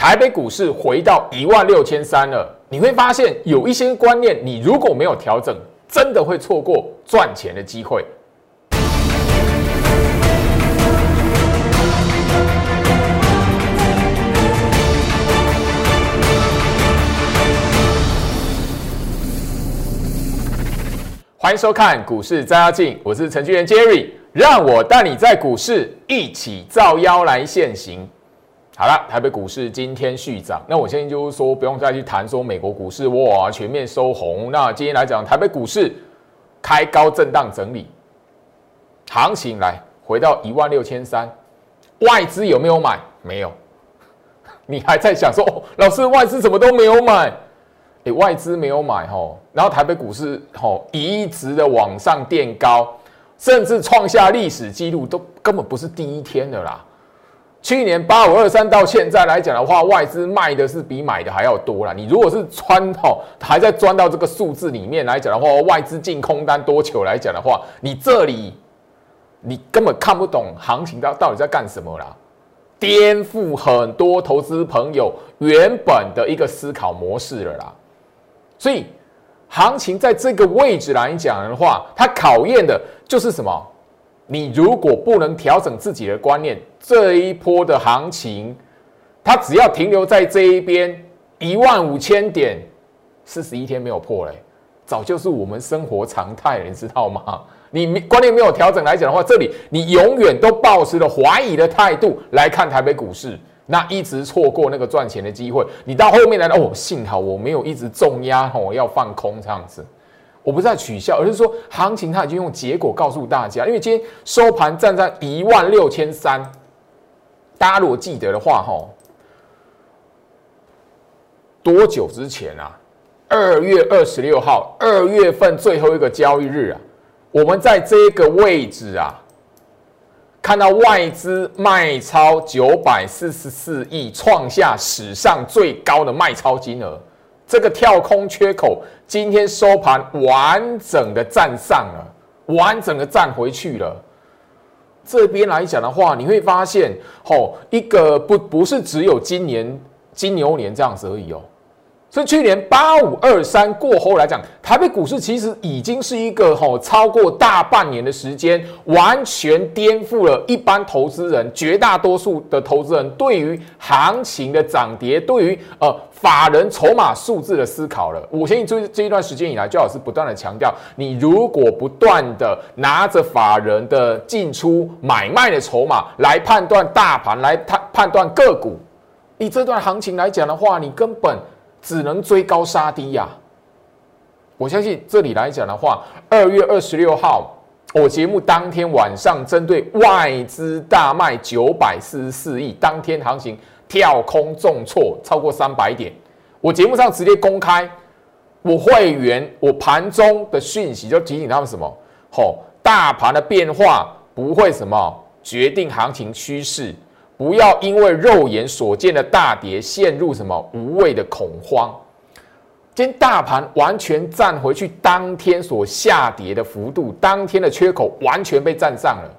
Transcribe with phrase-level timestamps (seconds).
[0.00, 5.56] 台北股市回到一万六千三了，你会发现有一些观念，你如果没有调整，
[5.88, 8.04] 真的会错过赚钱的机会。
[21.36, 28.08] 欢迎收看股市张妖镜，我是程序员 Jerry，让我带你在股市一起造妖来现行。
[28.80, 34.52] 好了，台北股市今天续涨，那我现在就是说不用再去谈说美国股市哇全面收红。
[34.52, 35.92] 那今天来讲，台北股市
[36.62, 37.88] 开高震荡整理，
[39.10, 41.28] 行情来回到一万六千三，
[42.02, 43.00] 外资有没有买？
[43.20, 43.52] 没有，
[44.66, 47.32] 你还在想说，哦、老师外资怎么都没有买？
[48.04, 52.96] 哎，外资没有买吼，然后台北股市吼一直的往上垫高，
[53.38, 56.84] 甚至创下历史纪录，都根本不是第一天的啦。
[57.60, 61.92] 去年八五二三到现在来讲的话，外资卖的是比买的还要多啦。
[61.92, 68.54] 你如果是穿吼还在钻到这个数字里面来讲的话，外资净空单多久来讲的话，你这里
[69.40, 72.16] 你根本看不懂行情到到底在干什么啦，
[72.78, 77.72] 颠覆很多投资朋友原本的一个思考模式了啦。
[78.56, 78.86] 所以
[79.48, 83.66] 行情在这个位置来讲的话，它考验的就是什么？
[84.26, 88.56] 你如果不能调整自己的观念，这一波的行情，
[89.22, 91.04] 它只要停留在这一边
[91.38, 92.66] 一万五千点，
[93.26, 94.32] 四十一天没有破嘞，
[94.86, 97.42] 早就是我们生活常态了，你知道吗？
[97.70, 105.62] 你观念没有调整来讲的话，这里你永远都保持了怀疑的态度来看台北股市，那一直错过那个赚钱的机会。
[105.84, 109.84] 你到后面来了，哦，幸好我没有一直重压，我要放空这样子。
[110.42, 113.66] 我不是在取笑，而是说行情它已经用结果告诉大家。
[113.66, 116.42] 因为今天收盘站在一万六千三，
[117.58, 118.88] 大家如果记得的话，哈，
[121.62, 122.78] 多久之前啊？
[123.28, 126.80] 二月二十六号，二月份最后一个交易日啊，
[127.30, 129.20] 我们在这个位置啊，
[130.40, 136.98] 看到外资卖超九百四十四亿，创下史上最高的卖超金额。
[137.46, 143.96] 这个跳空缺口今天收盘完整的站上了，完整的站回去了。
[145.08, 149.80] 这边来讲的话，你会发现，吼，一个不不是只有今年
[150.12, 151.40] 金牛年这样子而已哦。
[152.18, 168.20] 所以去年八五二三过后来讲，台北股市其实已经是一个吼超过大半年的时间，完全颠覆了一般投资人绝大多数的投资人对于行情的涨跌，对于呃法人筹码数字的思考了。
[168.32, 178.76] 我相信这这一段时间以来，最好是不断的强调，你如果不断的拿着法人的进出买卖的筹码来判断大盘，来判判断个股，
[179.38, 181.38] 以这段行情来讲的话，你根本。
[181.88, 183.26] 只能追高杀低呀！
[184.58, 187.50] 我相信这里来讲的话，二月二十六号，
[187.94, 196.12] 我节目当天晚上针对外资大卖九百四十四亿，当天行情跳空重挫超过三百点，
[196.60, 197.90] 我节目上直接公开
[198.60, 201.90] 我会员我盘中的讯息，就提醒他们什么？
[202.30, 206.94] 吼，大盘的变化不会什么决定行情趋势。
[207.38, 211.94] 不要因为肉眼所见的大跌陷入什么无谓的恐慌。
[212.94, 219.30] 今天大盘完全站回去，当天所下跌的幅度，当天的缺口完全被站上了。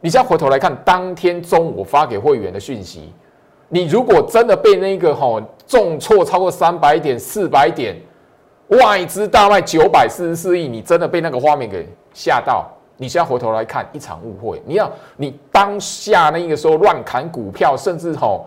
[0.00, 3.12] 你再回头来看，当天中午发给会员的讯息，
[3.68, 7.96] 你如果真的被那个哈重挫超过三百点、四百点，
[8.68, 11.84] 外资大卖九百四十四亿，你真的被那个画面给
[12.14, 12.70] 吓到。
[12.98, 18.44] 你现在回头来看一场误会，你要你当下那个时候乱砍股票，甚至吼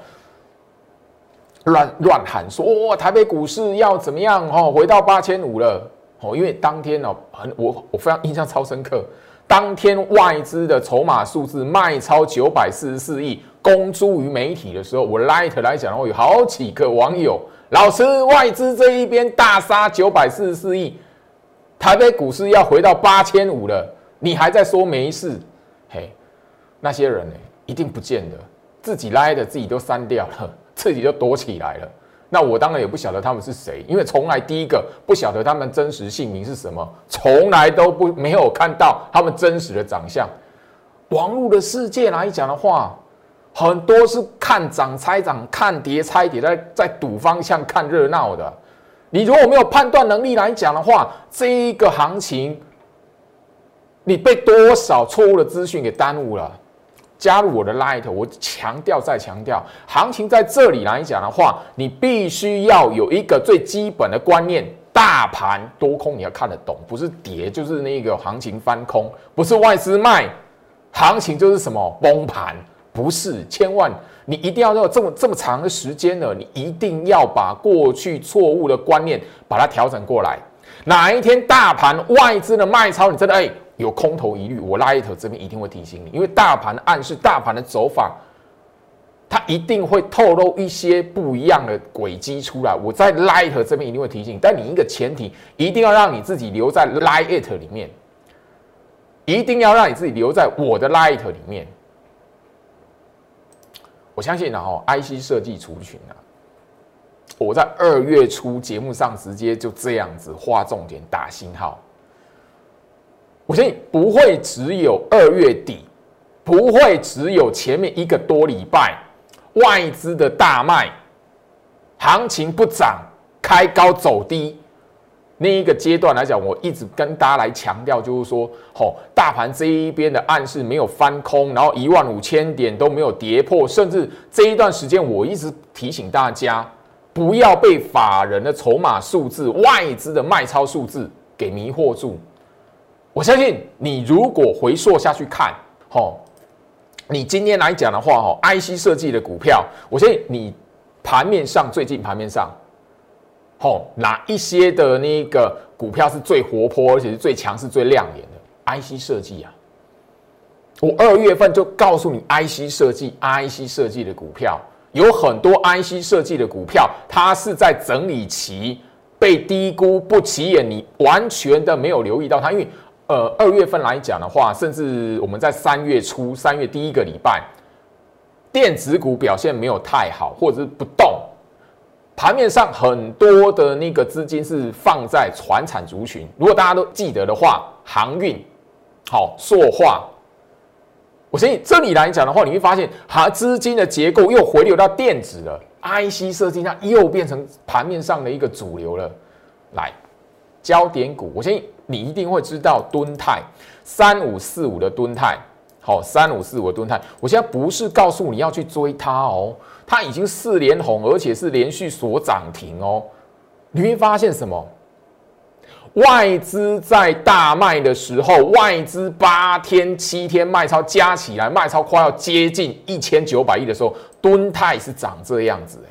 [1.64, 5.90] 乱乱喊说哇台北股市要怎么样吼回到八千五了。
[6.20, 9.04] 哦，因为当天哦很我我非常印象超深刻，
[9.48, 17.42] 当天外资的筹码数字卖超九百四十四亿，公诸于媒体的时候，我 light 来讲的话，有好几个网友。
[17.70, 20.96] 老师外资这一边大杀九百四十四亿，
[21.80, 23.92] 台北股市要回到八千五了。
[24.24, 25.40] 你还在说没事，
[25.90, 26.14] 嘿，
[26.80, 27.34] 那些人呢，
[27.66, 28.38] 一定不见得
[28.80, 31.90] 自己拉的，自己都删掉了， 自己就躲起来了。
[32.30, 40.30] 那我当然也不晓得他们是谁，因为从来第一个不晓得他们真实姓名是什么，从来都不没有看到他们真实的长相。
[41.10, 42.96] 网络的世界来讲的话，
[43.56, 48.54] 很多是看涨猜涨，看跌猜跌，在在赌方向看热闹的。
[49.10, 52.62] 你如果没有判断能力来讲的话，这一个行情。
[54.04, 56.52] 你被多少错误的资讯给耽误了？
[57.18, 70.28] 加入我的 Light，我强调再强调，行情在这里来讲的话，你必须要有一个最基本的观念，大盘多空你要看得懂，不是跌就是那个行情翻空，不是外资卖，
[70.92, 72.56] 行情就是什么崩盘，
[72.92, 73.92] 不是，千万
[74.26, 80.40] 你一定要有这么这么长的时间了，你一定要把过去错误的观念把它调整过来，
[80.86, 83.48] 哪一天大盘外资的卖超，你真的哎。
[83.82, 88.16] 有空头疑虑，我拉一头这边一定会提醒你，因为大盘暗示大盘的走法，
[89.28, 92.76] 它一定会透露一些不一样的轨迹出来。
[92.76, 97.90] 我在拉一头这边一定会提醒，但你一个前提一定要让你自己留在 Light 里面，
[99.26, 101.68] 一定要让你自己留在我的 Light 里面。
[104.14, 106.14] 我相信，然后 IC 设计族群啊，
[107.38, 111.80] 我在二月初节目上直接就这样子画重点打星号。
[113.52, 115.84] 我相信不会只有二月底，
[116.42, 118.98] 不会只有前面一个多礼拜
[119.56, 120.90] 外资的大卖，
[121.98, 122.98] 行情不涨，
[123.42, 124.58] 开高走低
[125.38, 136.66] 那一个阶段来讲，我一直跟大家来强调，就是说，吼，大盘这一边的暗示没有翻空，然后一万五千点都没有跌破，甚至这一段时间我一直提醒大家，
[137.12, 142.18] 不要被法人的筹码数字、外资的卖超数字给迷惑住。
[143.14, 145.54] 我相信你如果回溯下去看，
[145.90, 146.18] 吼，
[147.10, 150.54] 你今天来讲的话，吼，IC 设计的股票，我相信你
[151.04, 152.50] 盘面上最近盘面上，
[153.60, 159.54] 吼，哪一些的那个股票是最活泼，而且是最强势、最亮眼的 IC 设计啊？
[160.80, 164.58] 我二月份就告诉你，IC 设计，IC 设计的股票
[164.94, 168.80] 有很多，IC 设计的股票它是在整理期
[169.20, 172.66] 被低估不起眼，你完全的没有留意到它，因为。
[173.12, 177.44] 呃，二月份来讲的话，甚至我们在三月初、三月第一个礼拜，
[178.54, 181.20] 电子股表现没有太好，或者是不动。
[182.16, 186.26] 盘面上很多的那个资金是放在船产族群。
[186.38, 188.42] 如果大家都记得的话，航运、
[189.10, 190.06] 好塑化，
[191.30, 199.12] 我相信这里来讲的话，你会发现，哈，资金的结构又回流到电子了，IC 设计上又变成盘面上的一个主流了。
[199.74, 199.92] 来，
[200.64, 201.62] 焦点股，我相信。
[201.92, 203.42] 你一定会知道敦泰
[203.84, 205.38] 三五四五的敦泰，
[205.82, 209.56] 好，三五四五的敦泰，我现在不是告诉你要去追它哦，
[209.86, 213.04] 它已经四连红，而且是连续锁涨停哦。
[213.72, 214.66] 你会发现什么？
[215.96, 225.90] 外资在大卖的时候，外资八天七天卖超加起来，卖超快要接近一千九百亿的时候，敦泰是长这样子哎。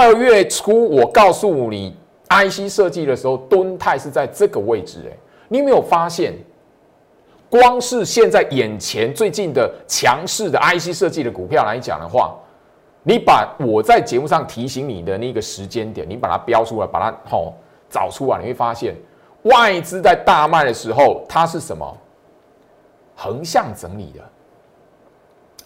[0.00, 1.94] 二月初我告诉你。
[2.28, 5.16] IC 设计的时候，敦泰是在这个位置，哎，
[5.48, 6.34] 你有没有发现？
[7.48, 12.34] 光是现在眼前最近的强势的 IC 设计的股票来讲的话，
[13.04, 17.54] 你把我在节目上提醒你的那个时间点，你把它标出来，把它吼
[17.88, 18.96] 找出来，你会发现
[19.44, 21.96] 外资在大卖的时候，它是什么？
[23.14, 24.20] 横向整理的。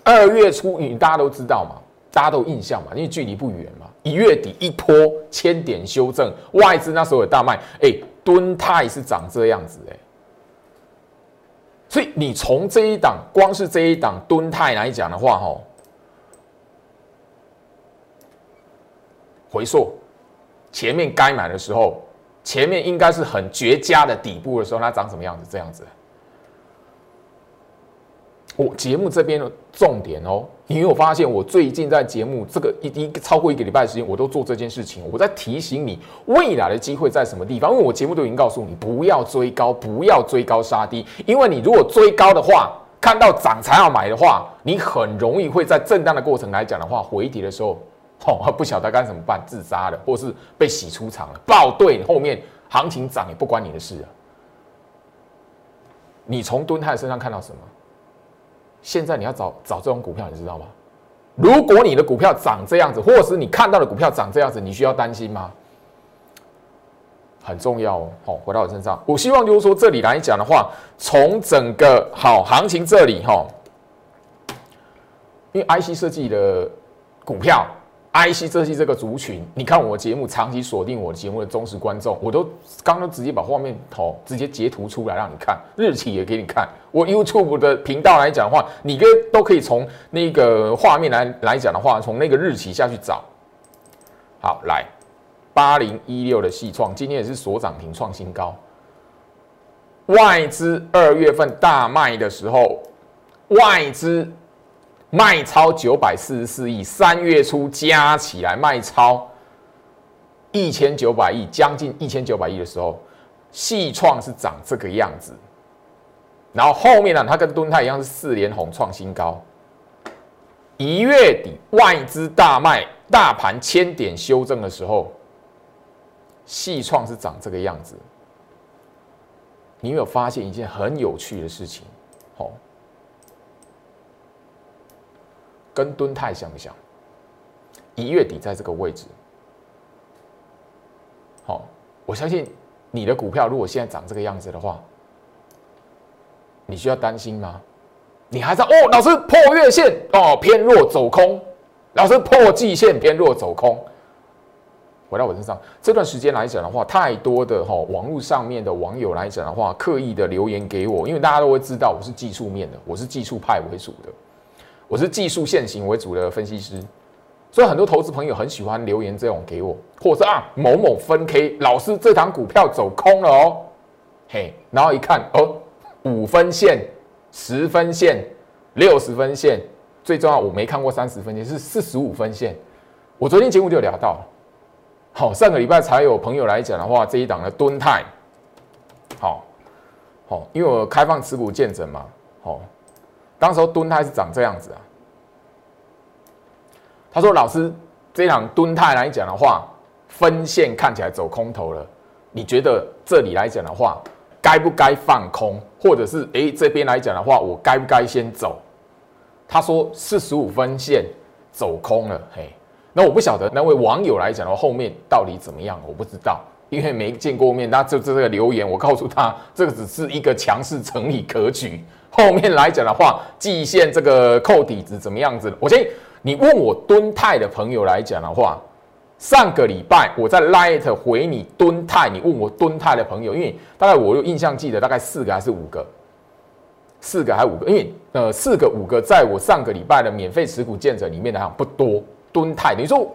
[0.05, 1.81] 二月初，你大家都知道嘛？
[2.13, 2.93] 大家都印象嘛？
[2.95, 3.87] 因为距离不远嘛。
[4.03, 4.95] 一月底一波
[5.31, 7.93] 千点修正，外资那时候有大卖，哎，
[8.25, 9.97] 敦泰是长这样子哎，
[11.89, 15.65] 所以你从这一档，光是这一档敦泰来讲的话，吼，
[19.51, 19.93] 回溯
[20.73, 22.03] 前面该买的时候，
[22.43, 25.47] 前面应该是很绝佳的底部的时候，它长什么样子？
[25.51, 25.85] 这样子。
[28.57, 35.03] 我节目这边的重点哦，你有发现我最近在节目这个一一超过一个礼拜的时间，我都做这件事情。
[35.11, 47.79] 我在提醒你未来的机会在什么地方，因为我节目都已经告诉你不要追高，不要追高杀低，因为你如果追高的话，看到涨才要买的话，你很容易会在震荡的过程来讲的话，回跌的时候，
[48.27, 54.07] 哦，不晓得该怎么办，自杀了，或是被洗出场了，爆对后面行情涨也不关你的事啊。
[56.27, 57.59] 你从敦泰身上看到什么？
[58.83, 60.67] 现在你要找找这种股票，你知道吗？
[61.37, 65.51] 如果你的股票长这样子，或者是你看到的股票长这样子，你需要担心吗？
[67.43, 68.09] 很重要哦。
[68.27, 73.47] 好，回到我身上，我希望就是说，这里来讲的话，从整个好行情这里哈，
[75.53, 76.69] 因为 IC 设计的
[77.25, 77.67] 股票。
[78.13, 82.43] IC 设计这个族群，你看我节目长期锁定我节目的忠实观众，我都
[82.83, 86.69] 刚刚直接把画面头直接截图出来让你看，日期也给你看。
[86.91, 93.23] 我 YouTube 的频道来讲的话，你跟都可以从那个画面来来讲的话，从那个日期下去找。
[94.41, 94.85] 好，来
[95.55, 98.57] 八零一六的细创，今天也是所涨停创新高。
[100.07, 102.83] 外资二月份大卖的时候，
[103.51, 104.29] 外资
[105.11, 109.29] 卖超九百四十四亿，三月初加起来卖超
[110.53, 112.99] 一千九百亿，将近一千九百亿的时候，
[113.51, 115.35] 细创是长这个样子。
[116.53, 119.41] 然后后面呢，它跟敦泰一样是四连红创新高。
[120.77, 125.13] 一月底外资大卖，大盘千点修正的时候，
[126.47, 127.95] 细创是长这个样子。
[129.81, 131.85] 你有没有发现一件很有趣的事情？
[132.39, 132.51] 哦，
[135.75, 136.75] 跟敦泰像不像？
[137.95, 139.07] 一月底在这个位置，
[141.45, 141.63] 好，
[142.07, 142.47] 我相信
[142.91, 144.81] 你的股票如果现在长这个样子的话。
[146.67, 147.61] 你需要担心吗？
[148.29, 151.43] 你还在哦，老师破月线哦，偏弱走空，
[151.95, 153.77] 老师破季线偏弱走空。
[155.11, 164.13] 回到我身上，这段时间来讲的话，太多的哈网络上面的网友来讲的话，刻意的留言给我，因为大家都会知道我是技术面的，我是技术派为主的，
[164.91, 166.83] 我是技术线型为主的分析师，
[167.53, 173.57] 所以很多投资朋友很喜欢留言这种给我，或者啊某某分 K 老师这堂股票走空了哦，
[174.29, 175.57] 嘿，然后一看哦。
[176.03, 176.85] 五分线、
[177.31, 178.25] 十分线、
[178.75, 179.61] 六十分线，
[180.03, 182.57] 最重要，我没看过三十分线，是四十五分线。
[183.17, 184.19] 我昨天节目就有聊到，
[185.13, 188.03] 好，上个礼拜才有朋友来讲的话，这一档的吨泰，
[189.21, 189.45] 好，
[190.27, 192.07] 好，因为我开放持股见证嘛，
[192.43, 192.61] 好，
[193.41, 194.79] 当时候吨泰是长这样子啊。
[197.11, 197.73] 他说：“老师，
[198.15, 199.67] 这一档吨泰来讲的话，
[200.07, 201.85] 分线看起来走空头了，
[202.31, 204.01] 你觉得这里来讲的话？”
[204.43, 208.59] 该不该放空，或者是诶这边来讲的话，我该不该先走？
[209.47, 211.05] 他说四十五分线
[211.53, 212.51] 走空了，嘿，
[212.95, 217.69] 那我不晓得那位网友来讲的话，后面到底怎么样，我不知道，因为没见过面。
[217.69, 221.85] 那就这个留言，我告诉他，这个只是一个强势整理格局。
[222.11, 225.53] 后面来讲的话，季线这个扣底子怎么样子？
[225.59, 225.87] 我建议
[226.23, 228.61] 你问我敦泰的朋友来讲的话。
[229.19, 235.87] 上个礼拜我在 Light 回你蹲泰，你问我蹲泰的朋友，因为大概我有印象记得大概四个还是五个，
[237.03, 237.67] 四个还是五个？
[237.67, 242.03] 因为呃四个五个在我上个礼拜的免费持股见证里面来讲不多。
[242.33, 243.07] 蹲泰，你说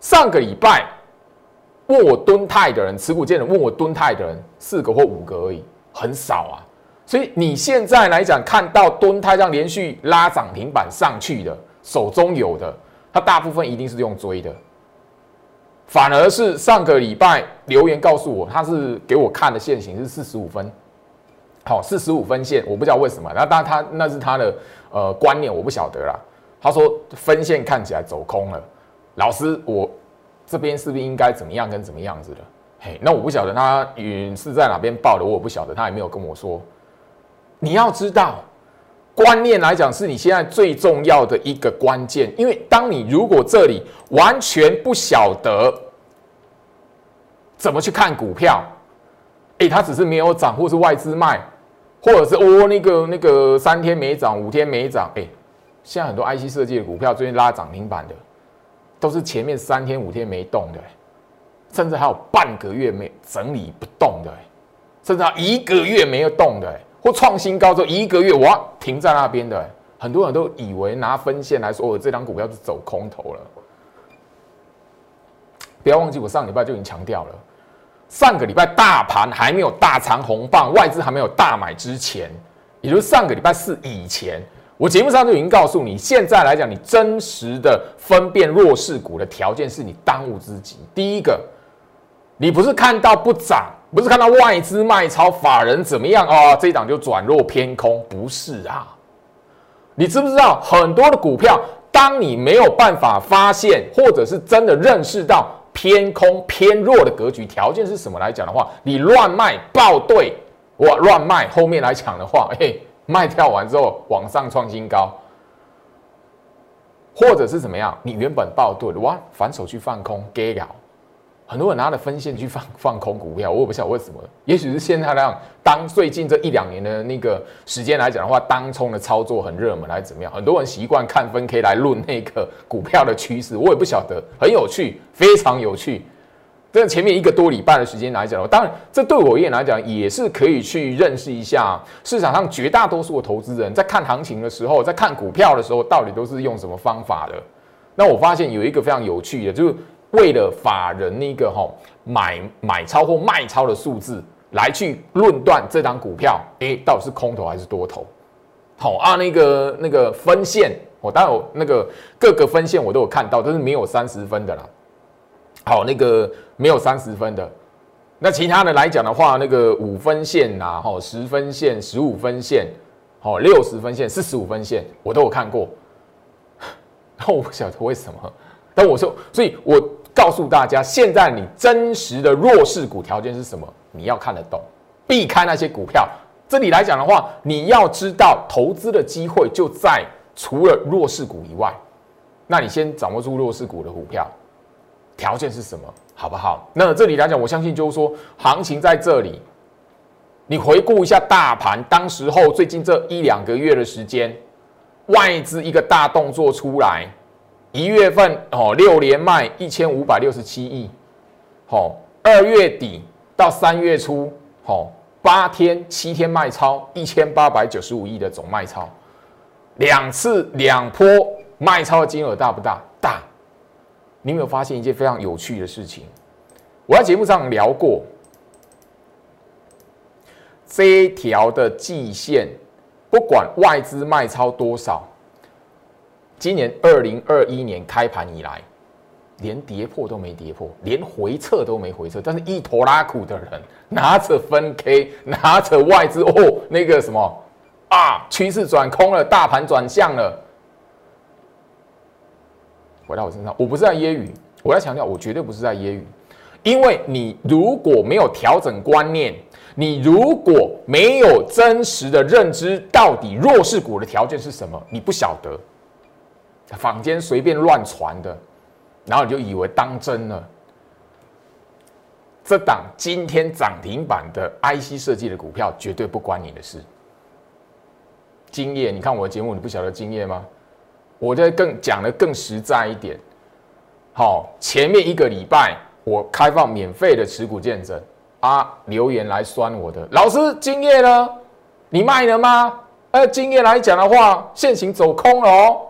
[0.00, 0.84] 上个礼拜
[1.86, 6.58] 问我蹲泰的人，持股见证问我蹲泰的人四个或五个而已，很少啊。
[7.12, 12.74] 所以你现在来讲看到蹲泰这样连续拉涨停板上去的，手中有的，
[13.12, 14.50] 它大部分一定是用追的。
[15.86, 20.72] 反而是上个礼拜留言告诉我，他是给我看的线型是四十五分，
[21.66, 24.54] 好，四十五分线，我不知道为什么，那当他那是他的
[24.90, 26.18] 呃观念，我不晓得啦。
[26.62, 28.64] 他说分线看起来走空了，
[29.16, 29.86] 老师，我
[30.46, 32.38] 这边是不是应该怎么样跟怎么样子的？
[32.80, 36.58] 嘿，那我不晓得他云是在哪边报的，我不晓得，他也没有跟我说。
[37.62, 38.42] 你要知道。
[39.14, 42.32] 观念来讲，是你现在最重要的一个关键。
[42.38, 45.70] 因为当你如果这里完全不晓得
[47.58, 48.64] 怎么去看股票，
[49.58, 51.38] 哎，它只是没有涨，或是外资卖，
[52.02, 55.22] 或者是哦那个那个三天没涨，五天没涨，哎，
[55.84, 58.14] 现在很多 IC 设计的股票最近拉涨停板的，
[58.98, 60.80] 都是前面三天五天没动的，
[61.70, 64.32] 甚至还有半个月没整理不动的，
[65.04, 66.80] 甚至一个月没有动的。
[67.02, 69.68] 或创新高之后一个月，哇，停在那边的，
[69.98, 73.40] 很多人都以为拿分线来说，我这张股票是走空头了。
[75.82, 77.34] 不要忘记，我上礼拜就已经强调了，
[78.08, 82.30] 上个礼拜大盘还没有大长红棒，外资还没有大买之前，
[82.80, 84.40] 也就是上个礼拜四以前，
[84.76, 90.76] 我节目上就已经告诉你，现在来讲，你真实的分辨弱势股的条件是你当务之急。
[90.94, 91.40] 第一个，
[92.36, 93.68] 你不是看到不涨。
[93.94, 96.56] 不是看到外资卖超，法人怎么样啊？
[96.56, 98.88] 这一档就转弱偏空，不是啊？
[99.94, 110.34] 你知不知道很多的股票，当你没有办法发现，或者是真的认识到偏空偏弱的格局条件是什么来讲的话，你乱卖爆对，
[110.78, 115.12] 我乱卖后面来抢的话， 嘿，卖掉完之后往上创新高，
[117.14, 117.94] 或者是怎么样？
[118.02, 120.62] 你原本爆对，哇，反手去放空，get
[121.52, 124.18] 很多人拿着分线去放 放空股票，我也不晓得为什么。
[124.46, 130.32] 也许是现在那样，当最近这一两年的那个时间来讲的话，当冲的操作很热门，还是怎么样？
[130.32, 136.06] 很多人习惯看分 K 来论那个股票的趋势，我也不晓得，很有趣，非常有趣。
[136.72, 147.34] 这前面一个多礼拜的时间来讲，当然这对我而言来讲，也是可以去认识一下市场上绝大多数的投资人在看行情的时候，在看股票的时候，到底都是用什么方法的。
[147.94, 149.76] 那我发现有一个非常有趣的，就是。
[150.12, 151.68] 为了法人那个哈
[152.04, 158.06] 买买超或卖超的数字来去论断这张股票，哎，到底是空头还是多头？
[158.76, 161.88] 好啊，那个那个分线，我当然有那个
[162.18, 164.62] 各个分线我都有看到，都是没有三十分的啦。
[165.64, 167.48] 好，那个没有三十分的，
[168.18, 172.66] 那其他的来讲的话，那个五分线呐，哈，十分线、十五分线，
[173.20, 175.68] 好，六十分线、四十五分线，我都有看过。
[177.16, 178.32] 那我不晓得为什么，
[178.74, 179.80] 但我说，所以我
[180.14, 183.66] 告诉大家，现在你真实的弱势股条件是什么？
[183.90, 184.60] 你要看得懂，
[185.06, 186.08] 避开那些股票。
[186.48, 190.04] 这里来讲的话，你要知道投资的机会就在
[190.36, 191.72] 除了弱势股以外，
[192.46, 194.30] 那你先掌握住弱势股的股票，
[195.16, 196.68] 条件是什么，好不好？
[196.74, 199.40] 那这里来讲，我相信就是说，行情在这里，
[200.46, 204.36] 你回顾一下大盘，当时候最近这一两个月的时间，
[205.06, 207.06] 外资一个大动作出来，
[207.72, 210.88] 一月份哦六连卖一千五百六十七亿，
[211.66, 213.02] 好，二月底
[213.36, 214.90] 到三月初，好。
[215.24, 218.88] 八天七天卖超一千八百九十五亿的总卖超，
[219.76, 221.06] 两次两波
[221.58, 222.82] 卖超的金额大不大？
[223.00, 223.22] 大。
[224.20, 226.02] 你有没有发现一件非常有趣的事情？
[226.86, 228.02] 我在节目上聊过，
[230.66, 232.48] 这一条的季线，
[233.08, 235.06] 不管外资卖超多少，
[236.42, 238.60] 今年二零二一年开盘以来。
[239.38, 247.44] 连跌破都没跌破，连回撤都没回撤，但是一坨拉苦的人拿着分 K，拿着外资哦，那个什么
[247.88, 250.40] 啊，趋势转空了，大盘转向了。
[253.06, 254.28] 回到我身上，我不是在揶揄，
[254.62, 256.02] 我要强调，我绝对不是在揶揄，
[256.62, 259.34] 因为你如果没有调整观念，
[259.74, 265.58] 你如果没有真实的认知，到底弱势股的条件是什么，你不晓得，
[266.76, 268.36] 坊间随便乱传的。
[269.04, 270.48] 然后你就以为当真了，
[272.44, 276.78] 这档今天涨停板的 IC 设计的股票绝对不关你的事。
[278.50, 280.44] 经验，你看我的节目，你不晓得经验吗？
[281.18, 283.18] 我在更讲的更实在一点。
[284.12, 288.00] 好，前面一个礼拜我开放免费的持股见证
[288.40, 291.28] 啊，留言来酸我的老师今夜呢？
[291.90, 292.78] 你卖了吗？
[293.10, 295.86] 呃，今夜来讲的话，现行走空了哦。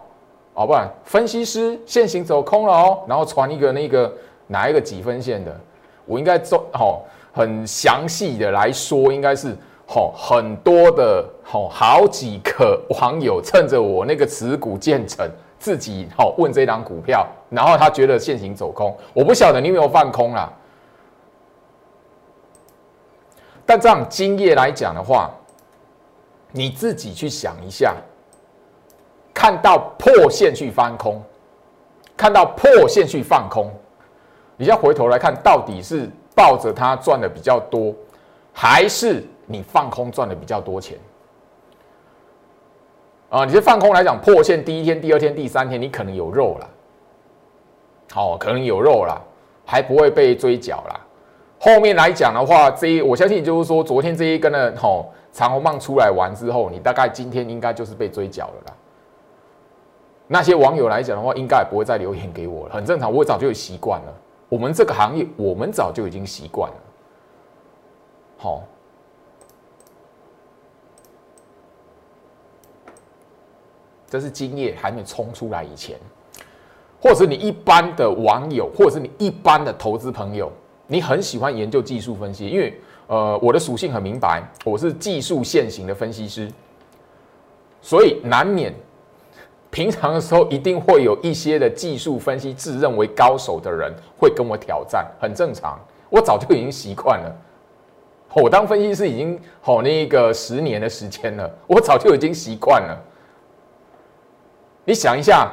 [0.54, 4.12] 哦，不然分析师现行走空了哦，然后传一个那个
[4.46, 5.60] 哪一个几分线的，
[6.04, 7.00] 我应该做哦
[7.32, 15.26] 很详细的来说，应该是哦很多的哦好几个网友趁着我那个持股建成
[15.58, 20.52] 自己哦问这档股票，然后他觉得现行走空，我不晓得你有没有放空啦。
[23.64, 25.30] 但这样经验来讲的话，
[26.50, 27.94] 你自己去想一下。
[29.42, 31.20] 看到破线去翻空，
[32.16, 33.68] 看到破线去放空，
[34.56, 37.92] 你要回头来看，到底是抱着它赚的比较多，
[38.52, 40.96] 还是你放空赚的比较多钱？
[43.30, 46.68] 啊，你这放空来讲，破线第一天、第二天、第三天，你可能有肉了，
[48.12, 49.20] 好，可能有肉了，
[49.66, 51.00] 还不会被追缴了。
[51.58, 58.74] 后面来讲的话，这一我相信就是说，昨天这一根的吼长虹棒出来完之后，你大概今天应该就是被追缴了啦。
[60.28, 63.12] 那些网友来讲的话，应该也不会再留言给我了，很正常。
[63.12, 64.14] 我早就有习惯了，
[64.48, 66.76] 我们这个行业，我们早就已经习惯了。
[68.38, 68.62] 好，
[74.08, 75.98] 这是今夜还没冲出来以前，
[77.00, 80.50] 或者你一般的网友，或者是你一般的投资朋友，
[80.86, 86.50] 你很喜欢研究技术分析，因为呃，我的属性很明白，我是技术现行的分析师，
[87.82, 88.74] 所以难免。
[89.72, 95.80] 平常的时候，一定会有一些的技术分析自认为高手的人会跟我挑战，很正常。
[96.10, 97.34] 我早就已经习惯了。
[98.34, 103.02] 我当分析师已经好那个十年的时间了，我早就已经习惯了。
[104.84, 105.50] 你想一下，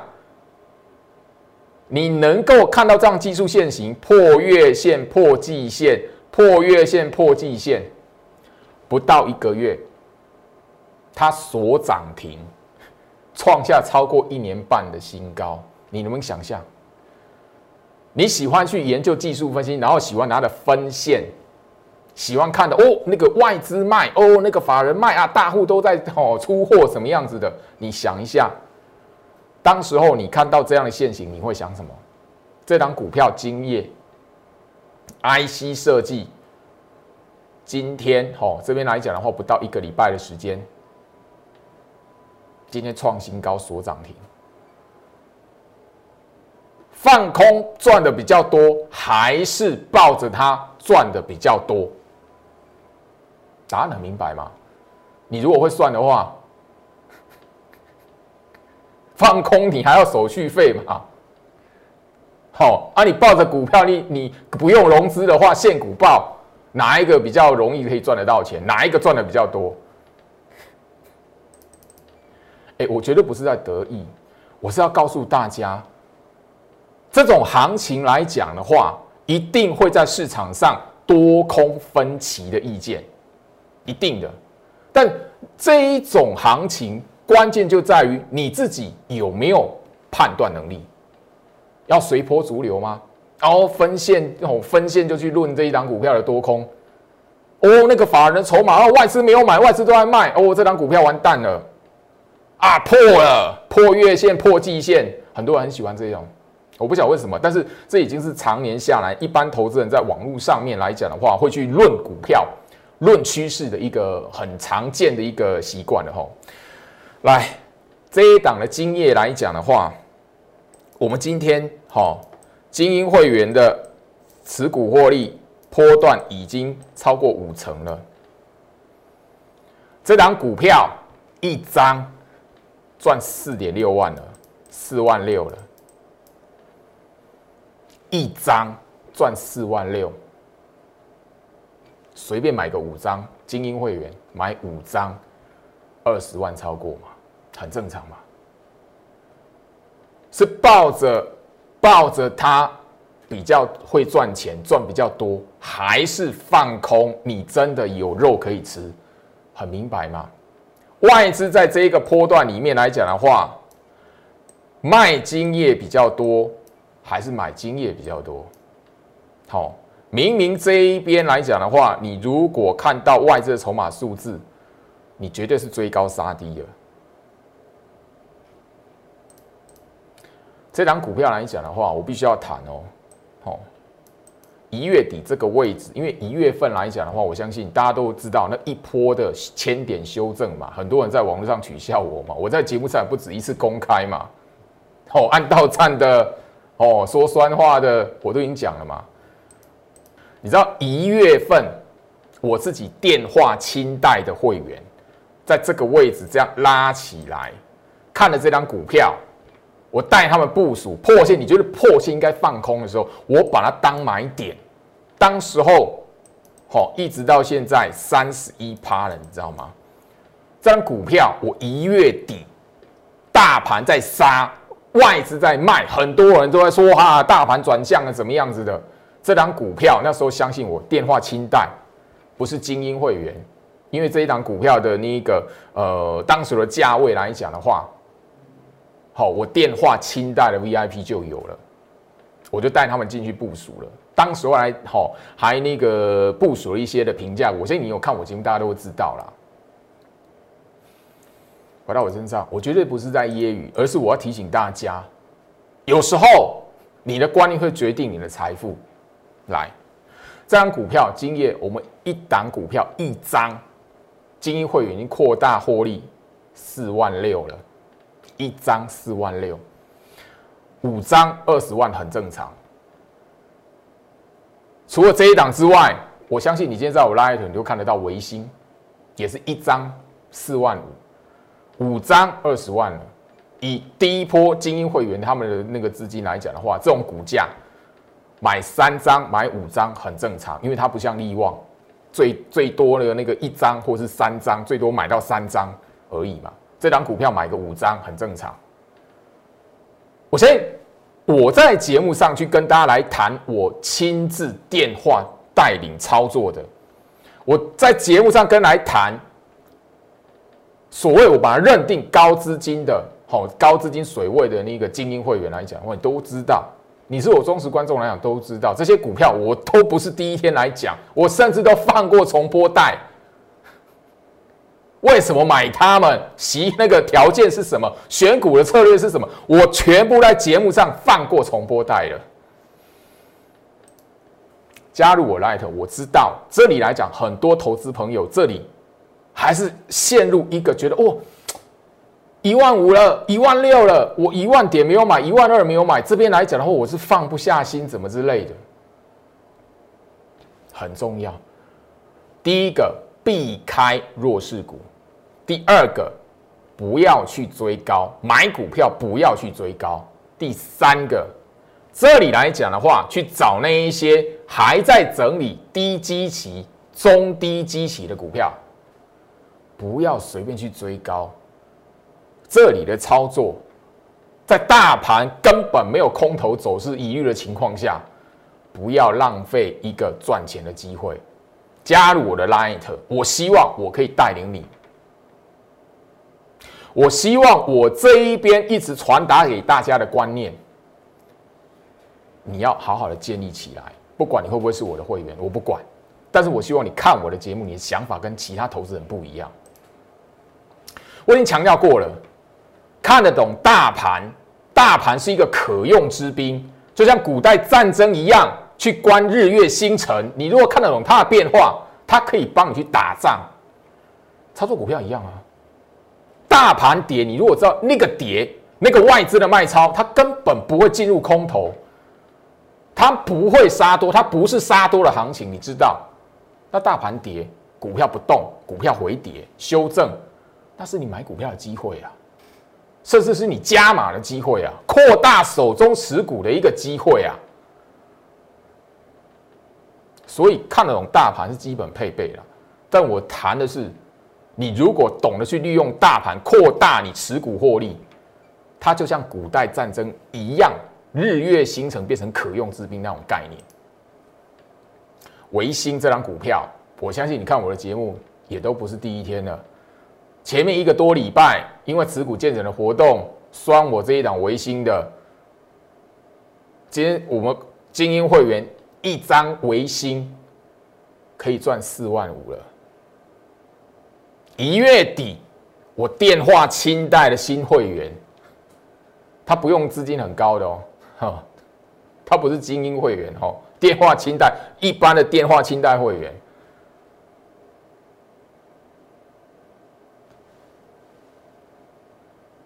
[1.87, 7.83] 你能够看到这样技术线型破月线、破季线、破月线、破季线，
[8.89, 9.79] 不到一个月，
[11.15, 12.37] 它所涨停。
[13.39, 16.61] 创下超过一年半的新高，你能不能想象？
[18.11, 21.23] 你喜欢去研究技术分析，然后喜欢拿的分线，
[22.13, 27.49] 喜欢看的哦，那个外资卖哦，那个法人卖啊，大户都在哦出货什么样子的？
[27.77, 28.51] 你想一下，
[29.63, 31.89] 当时候你看到这样的现形，你会想什么？
[32.65, 33.89] 这档股票今夜
[35.23, 36.27] IC 设计，
[37.63, 40.61] 今天哦这边来讲的话，不到一个礼拜的时间。
[42.69, 44.15] 今天创新高，锁涨停。
[46.91, 51.87] 放空赚的比较多，还是抱着它赚的比较多？
[53.69, 54.51] 答案很明白吗？
[55.27, 56.35] 你如果会算的话，
[59.15, 61.01] 放空你还要手续费嘛？
[62.51, 66.35] 好啊，你抱着股票，你你不用融资的话，现股报
[66.73, 68.61] 哪一个比较容易可以赚得到钱？
[68.65, 69.73] 哪一个赚的比较多？
[72.79, 74.05] 哎，我绝对不是在得意，
[74.59, 75.81] 我是要告诉大家，
[77.11, 83.03] 这种行情来讲的话，一定会在市场上多空分歧的意见，
[83.85, 84.31] 一定的。
[84.91, 85.11] 但
[85.57, 89.69] 这一种行情，关键就在于你自己有没有
[90.09, 90.83] 判断能力。
[91.87, 93.01] 要随波逐流吗？
[93.39, 96.61] 然后分线哦，分线就去论这一档股票的多空。
[97.59, 100.29] 哦，那个法人筹码，哦，外资没有买，外资都在卖。
[100.33, 101.61] 哦，这档股票完蛋了。
[102.59, 106.27] 啊，破了，破月线，破季线，很多人很喜欢这种，
[106.77, 112.45] 我不晓得为什么，但是这已经是常年下来，一般投资人在网络上面来讲的话，会去论股票、
[112.97, 116.31] 论趋势的一个很常见的一个习惯了吼。
[117.21, 117.47] 来，
[118.11, 119.93] 这一档的经验来讲的话，
[120.97, 122.19] 我们今天哈
[122.69, 123.89] 精英会员的
[124.43, 127.97] 持股获利波段已经超过五成了，
[130.03, 130.89] 这档股票
[131.39, 132.05] 一张。
[132.99, 134.21] 赚四点六万了，
[134.69, 135.57] 四万六了，
[138.09, 138.75] 一张
[139.13, 140.11] 赚四万六，
[142.13, 145.17] 随便买个五张，精英会员买五张，
[146.03, 147.07] 二十万超过嘛，
[147.57, 148.17] 很正常嘛。
[150.31, 151.27] 是抱着
[151.81, 152.69] 抱着它
[153.27, 157.17] 比较会赚钱，赚比较多，还是放空？
[157.23, 158.91] 你真的有肉可以吃，
[159.53, 160.29] 很明白吗？
[161.01, 163.55] 外资在这一个波段里面来讲的话，
[164.81, 166.49] 卖金业比较多，
[167.03, 168.45] 还是买金业比较多？
[169.47, 169.75] 好，
[170.09, 174.39] 明明这一边来讲的话，你如果看到外资的筹码数字，
[175.17, 176.63] 你绝对是追高杀低的。
[180.71, 182.83] 这张股票来讲的话，我必须要谈哦，
[184.69, 194.29] 一月底这个位置，因为一月份来讲的话，我相信大家都知道那一波的千点修正嘛，很多人在网络上取笑我嘛，我在节目上不止一次公开嘛，
[195.13, 196.33] 哦，按到站的，
[196.77, 199.03] 哦，说酸话的，我都已经讲了嘛。
[200.41, 201.65] 你知道一月份
[202.39, 204.81] 我自己电话清代的会员，
[205.45, 207.51] 在这个位置这样拉起来，
[208.13, 209.15] 看了这张股票。
[209.91, 214.55] 我带他们部署破线，你觉得破线应该放空的时候，我把它当买点。
[215.17, 216.03] 当时候，
[216.69, 219.71] 好，一直到现在三十一趴了，你知道吗？
[220.61, 222.45] 这张股票我一月底，
[223.31, 224.53] 大盘在杀，
[224.91, 228.79] 外资在卖，很多人都在说啊，大盘转向了，怎么样子的？
[229.23, 231.67] 这张股票那时候相信我，电话清代
[232.37, 233.35] 不是精英会员，
[233.89, 237.89] 因为这一档股票的那一个呃，当时的价位来讲的话。
[239.19, 241.59] 好，我电话清代的 VIP 就有了，
[242.49, 243.87] 我就带他们进去部署了。
[244.15, 247.51] 当时还好，还那个部署了一些的评价。
[247.51, 249.27] 我相信你有看我节目，大家都会知道啦。
[251.85, 255.03] 回到我身上，我绝对不是在揶揄，而是我要提醒大家，
[255.83, 256.63] 有时候
[257.03, 258.77] 你的观念会决定你的财富。
[259.47, 259.69] 来，
[260.47, 263.59] 这张股票今夜我们一档股票一张，
[264.39, 266.01] 精英会员已经扩大获利
[266.53, 267.59] 四万六了。
[268.39, 269.59] 一张四万六，
[270.81, 272.51] 五张二十万很正常。
[274.87, 275.93] 除了这一档之外，
[276.29, 278.49] 我相信你今天在我拉一你就看得到维新，
[279.17, 279.93] 也是一张
[280.31, 280.79] 四万
[281.77, 283.01] 五，五张二十万了。
[283.59, 287.49] 以第一波精英会员他们的那个资金来讲的话，这种股价
[288.39, 291.57] 买三张买五张很正常，因为它不像利旺，
[292.13, 295.67] 最最多的那个一张或是三张，最多买到三张
[296.09, 296.53] 而已嘛。
[296.79, 298.55] 这张股票买个五张很正常。
[300.29, 300.63] 我先
[301.25, 306.63] 我在节目上去跟大家来谈我亲自电话带领操作的。
[307.45, 309.19] 我在节目上跟来谈，
[310.89, 316.67] 所谓我把它认定高资金的，好高资金水位的那个精英会员来讲，我都知道。
[317.07, 322.95] 你是我忠实观众来讲都知道，这些股票我都不是第一天来讲，我甚至都放过重播带。
[325.01, 326.19] 为什么买他们？
[326.35, 327.89] 习那个条件是什么？
[328.09, 329.27] 选股的策略是什么？
[329.47, 332.19] 我全部在节目上放过重播带了。
[334.91, 338.67] 加入我 Light，我知道这里来讲，很多投资朋友这里
[339.33, 341.17] 还是陷入一个觉得哦，
[342.41, 348.51] 一万五了，一万六了，我一万点没有买，一万二没有买，这边来讲的话，我是放不下心，怎么之类的，
[350.73, 351.33] 很重要。
[352.43, 352.93] 第一个。
[353.21, 354.79] 避开弱势股。
[355.49, 356.13] 第二个，
[356.77, 360.07] 不要去追高，买股票不要去追高。
[360.37, 361.27] 第三个，
[361.91, 368.53] 这里来讲的话，去找那一些还在整理低基期、中低基期的股票，
[369.75, 371.33] 不要随便去追高。
[372.47, 373.55] 这里的操作，
[374.45, 377.99] 在大盘根本没有空头走势疑虑的情况下，
[378.71, 381.19] 不要浪费一个赚钱的机会。
[381.83, 384.63] 加入我的 Light，我希望我可以带领你。
[386.93, 390.53] 我希望我这一边一直传达给大家的观念，
[392.43, 393.83] 你要好好的建立起来。
[394.17, 395.81] 不管你会不会是我的会员，我不管。
[396.31, 399.49] 但是我希望你看我的节目，你的想法跟其他投资人不一样。
[401.25, 402.07] 我已经强调过了，
[403.01, 404.29] 看得懂大盘，
[404.73, 410.31] 大盘是一个可用之兵，就像古代战争一样，去观日月星辰。
[410.35, 413.39] 你如果看得懂它的变化，它可以帮你去打仗。
[414.53, 415.31] 操作股票一样啊。
[416.49, 421.71] 大盘跌，你如果知道那个跌，那个外资的卖超，它根本不会进入空头，
[422.95, 426.01] 它不会杀多，它不是杀多的行情，你知道？
[426.71, 430.09] 那大盘跌，股票不动，股票回跌修正，
[430.75, 432.11] 那是你买股票的机会啊，
[433.03, 437.35] 甚至是你加码的机会啊，扩大手中持股的一个机会啊。
[440.25, 442.43] 所以看得懂大盘是基本配备了，
[442.89, 443.91] 但我谈的是。
[444.59, 447.95] 你如果懂得去利用大盘扩大你持股获利，
[448.77, 450.73] 它就像古代战争一样，
[451.13, 453.57] 日月星辰变成可用之兵那种概念。
[455.51, 456.67] 维新这张股票，
[456.99, 458.19] 我相信你看我的节目
[458.49, 459.57] 也都不是第一天了。
[460.43, 465.09] 前面一个多礼拜，因为持股见证的活动，双我这一档维新的，
[466.89, 467.55] 今天我们
[467.93, 468.67] 精英会员
[469.01, 470.29] 一张维新
[471.37, 472.59] 可以赚四万五了。
[474.59, 475.37] 一月底，
[475.95, 478.13] 我电话清贷的新会员，
[479.45, 480.83] 他不用资金很高的哦，
[481.17, 481.43] 哈，
[482.25, 486.35] 他不是精英会员哦，电话清贷一般的电话清贷会员，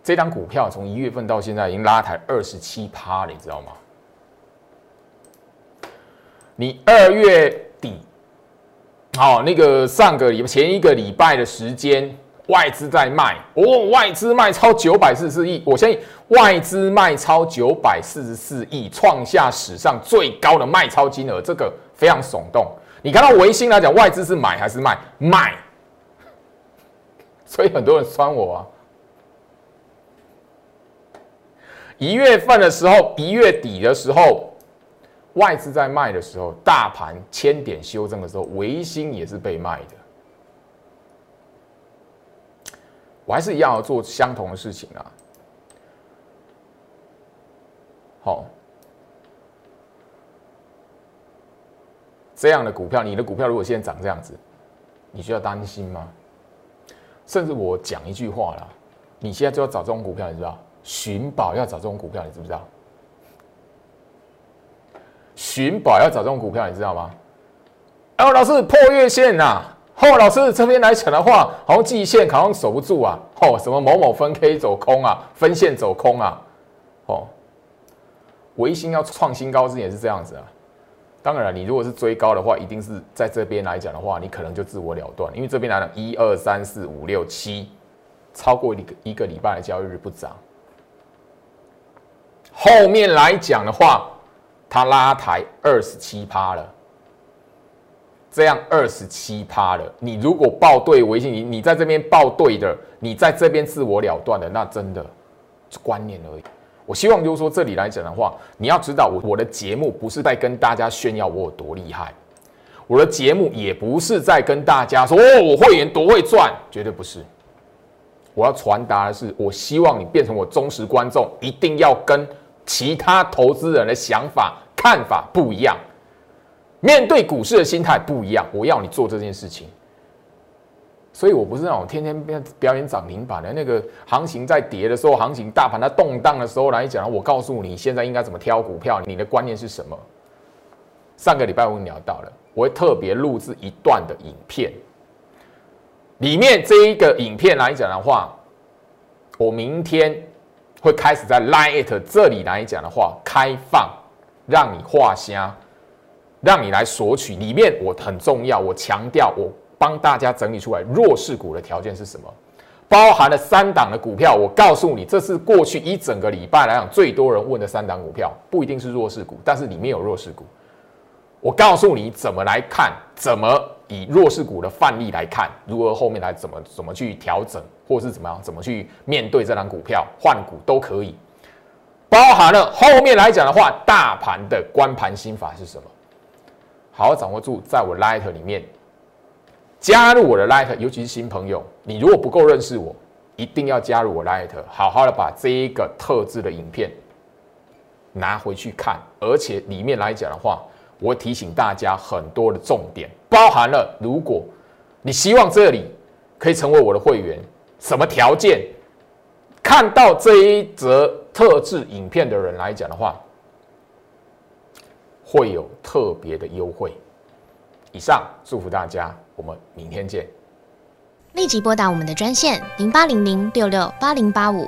[0.03, 3.71] 这张股票从一月份到现在已经拉抬二十七趴了，你知道吗？
[6.55, 8.01] 你二月底。
[9.15, 15.99] 好，那个上个礼拜前一个礼拜的时间，外资在卖哦，外资卖超九百四十四亿，我相信
[16.29, 22.65] 外资卖超九百四十四亿，创下史上最高的卖超金额，这个非常耸动。
[23.03, 24.97] 你看到维新来讲，外资是买还是卖？
[25.19, 25.53] 卖，
[27.45, 28.65] 所以很多人酸我啊。
[31.99, 34.49] 一月份的时候，一月底的时候。
[35.33, 39.95] 外资在卖的时候，大盘千点修正的时候，维新也是被卖的。
[43.25, 45.11] 我还是一样要做相同的事情啊。
[48.21, 48.45] 好，
[52.35, 54.37] 这样的股票，你的股票如果现在涨这样子，
[55.11, 56.07] 你需要担心吗？
[57.25, 58.67] 甚至我讲一句话啦，
[59.19, 60.59] 你现在就要找这种股票，你知道？
[60.83, 62.67] 寻宝要找这种股票，你知不知道？
[65.35, 67.09] 寻宝要找这种股票，你知道吗？
[68.19, 69.61] 哦，老师破月线呐！
[69.97, 73.17] 哦，老师这边来讲的话，好像季线好像守不住啊！
[73.41, 76.41] 哦，什么某某分 K 走空啊，分线走空啊！
[77.07, 77.27] 哦，
[78.57, 80.43] 维新要创新高之前是这样子啊。
[81.23, 87.69] 当然，你如果是追高的话，一定是在这边来讲的话，你可能就自我了断，因为这边来讲，一二三四五六七，
[88.33, 90.35] 超过一个一个礼拜的交易日不涨。
[92.53, 94.07] 后面来讲的话。
[94.73, 96.73] 它拉抬二十七趴了，
[98.31, 99.83] 这样二十七趴了。
[99.99, 105.05] 你如果报对微信，你你在这边报对的，你在这边自我了断的，那真的
[105.83, 106.43] 观念而已。
[106.87, 112.11] 我希望就是说，这里来讲的话，你要知道，我我的节目不是在跟大家炫耀我有多厉害，
[112.87, 117.23] 我的节目也不是在跟大家说哦，我会员多会赚，绝对不是。
[118.33, 122.27] 我要传达的是，我希望你变成我忠实观众，一定要跟
[122.65, 124.57] 其他投资人的想法。
[124.83, 125.77] 看法不一样，
[126.81, 128.45] 面对股市的心态不一样。
[128.51, 129.69] 我要你做这件事情，
[131.13, 133.53] 所以我不是那种天天表表演涨停板的。
[133.53, 139.97] 那个行情在跌的时候，行情大盘在动荡的时候来讲，我告诉你现在应该怎么挑股票，你的观念是什么？
[141.15, 144.69] 上个礼拜我聊到了，我会特别录制一段的影片，
[146.17, 148.35] 里面这一个影片来讲的话，
[149.37, 150.21] 我明天
[150.81, 153.89] 会开始在 Line 这里来讲的话开放。
[154.45, 155.55] 让你画虾，
[156.41, 157.35] 让你来索取。
[157.35, 162.33] 里面我很重要，我强调，我帮大家整理出来弱势股的条件是什么，
[162.87, 164.35] 包含了三档的股票。
[164.35, 170.45] 我告诉你，这是过去一整个礼拜来讲最多人问的三档股票，不一定是弱势股，但是里面有弱势股。
[171.39, 181.15] 我告诉你怎么来看，怎么以弱势股的范例来看，如何后面来怎么怎么去调整，或是怎么样怎么去面对这档股票换股都可以。
[182.13, 185.83] 包含了后面来讲的话，大盘的关盘心法是什么？
[186.91, 188.63] 好好掌握住，在我 Light 里面
[189.79, 192.95] 加入我的 Light，尤其是新朋友，你如果不够认识我，
[193.35, 196.91] 一定要加入我 Light，好好的把这一个特制的影片
[198.11, 200.61] 拿回去看，而且里面来讲的话。
[200.99, 204.41] 我提醒大家很多的重点，包含了如果
[205.01, 205.91] 你希望这里
[206.37, 207.37] 可以成为我的会员，
[207.77, 208.61] 什么条件？
[209.61, 213.19] 看到这一则特制影片的人来讲的话，
[215.25, 216.93] 会有特别的优惠。
[217.91, 220.27] 以上祝福大家，我们明天见。
[221.33, 224.67] 立即拨打我们的专线零八零零六六八零八五。